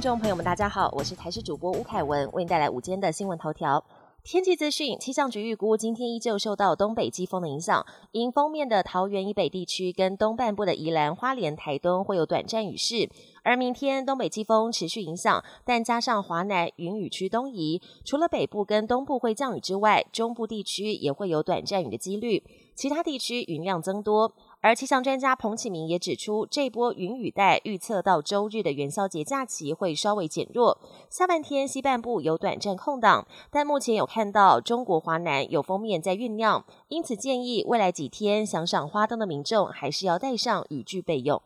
[0.00, 3.84] 众朋友们，大家好，我是台视主播吴凯文，为您带来午间的新闻头条。
[4.22, 13.10] 天气资讯，气象局预估今天依旧受到东北季风的影响，迎风面的桃园以北地区跟东半部的宜兰花莲、台东会有短暂雨势。
[13.42, 22.42] 而明天东北季风持续影响，但加上华南云雨区东移，除了北部跟东部会降雨之外，中部地区也会有短暂雨的几率，
[22.74, 24.32] 其他地区云量增多。
[24.62, 30.78] 而气象专家彭启明也指出，这波云雨带预测到周日的元宵节假期会稍微减弱，
[31.08, 41.40] 下半天西半部有短暂空档，但目前有看到中国华南有封面在酝酿，因此建议未来几天想赏花灯的民众还是要带上雨具备用。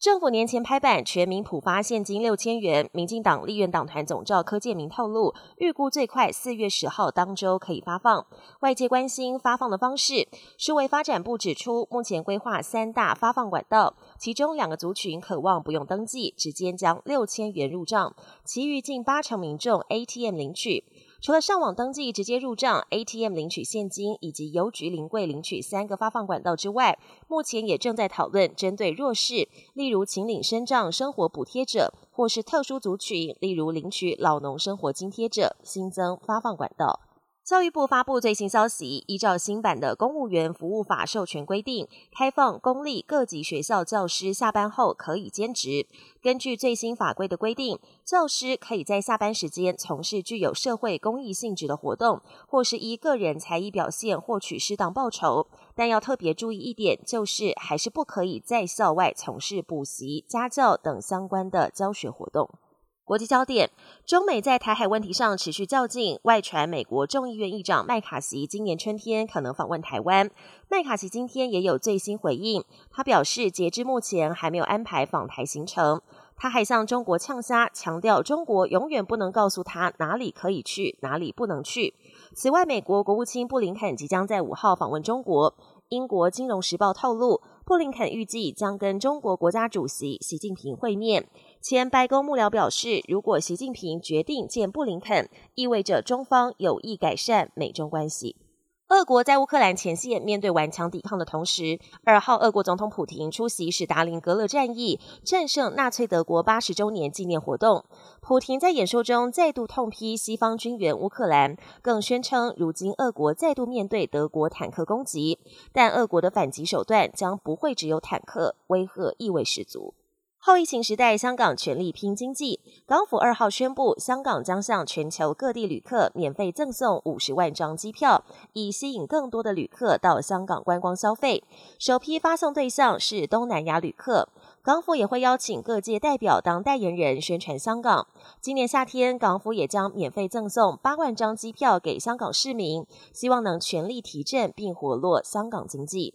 [0.00, 8.26] 政府年前拍板全民普发现金六千元，民进党立院党团总召柯建明透露，预估最快四月十号当周可以发放。
[8.60, 20.82] 外界关心发放的方式，数位发展部指出，目前规划三大发放管道，其中两个族群渴望不用登记，直接将六千元入账，其余近八成民众 ATM 领取。
[21.22, 37.00] 除了上网登记直接入账、ATM 领取现金以及邮局临柜领取三个发放管道之外，目前也正在讨论针对弱势，例如请领生障生活补贴者，或是特殊族群，例如领取老农生活津贴者，新增发放管道。
[37.42, 45.86] 教育部发布最新消息，依照新版的公务员服务法授权规定，开放公立各级学校教师下班后可以兼职。
[46.22, 55.48] 根据最新法规的规定，教师可以在下班时间从事具有社会公益性质的活动，或是依个人才艺表现获取适当报酬。
[55.74, 62.48] 但要特别注意一点，就是还是不可以在校外从事补习、家教等相关的教学活动。
[63.10, 63.68] 国际焦点：
[64.06, 66.20] 中美在台海问题上持续较劲。
[66.22, 70.30] 外传美国众议院议长麦卡锡今年春天可能访问台湾。
[70.68, 76.00] 麦卡锡今天也有最新回应，他表示，截至目前还没有安排访台行程。
[76.36, 81.94] 他还向中国呛虾，强调中国永远不能告诉他哪里可以去，哪里不能去。
[82.36, 85.52] 此外，美国国务卿布林肯即将在五号访问中国。
[85.88, 91.26] 英国金融时报透露，布林肯预计将跟中国国家主席习近平会面。
[91.60, 98.36] 前白宫幕僚表示，如果习近平决定见布林肯，意味着中方有意改善美中关系。
[98.88, 107.84] 俄国在乌克兰前线面对顽强抵抗的同时，二号俄国总统普廷出席史达林格勒战役战胜纳粹德国八十周年纪念活动。
[108.22, 115.38] 普廷在演说中再度痛批西方军援乌克兰，更宣称如今俄国再度面对德国坦克攻击，
[115.74, 119.92] 但俄国的反击手段将不会只有坦克，威吓意味十足。
[120.50, 122.58] 后疫情时代，香港全力拼经济。
[122.84, 131.44] 港府二号宣布，香港将向全球各地旅客免费赠送五十万张机票，以吸引更多的旅客到香港观光消费。
[131.78, 134.28] 首批发送对象是东南亚旅客。
[134.60, 138.08] 港府也会邀请各界代表当代言人宣传香港。
[138.40, 146.14] 今年夏天，港府也将免费赠送八万张机票给香港市民，希望能全力提振并活络香港经济。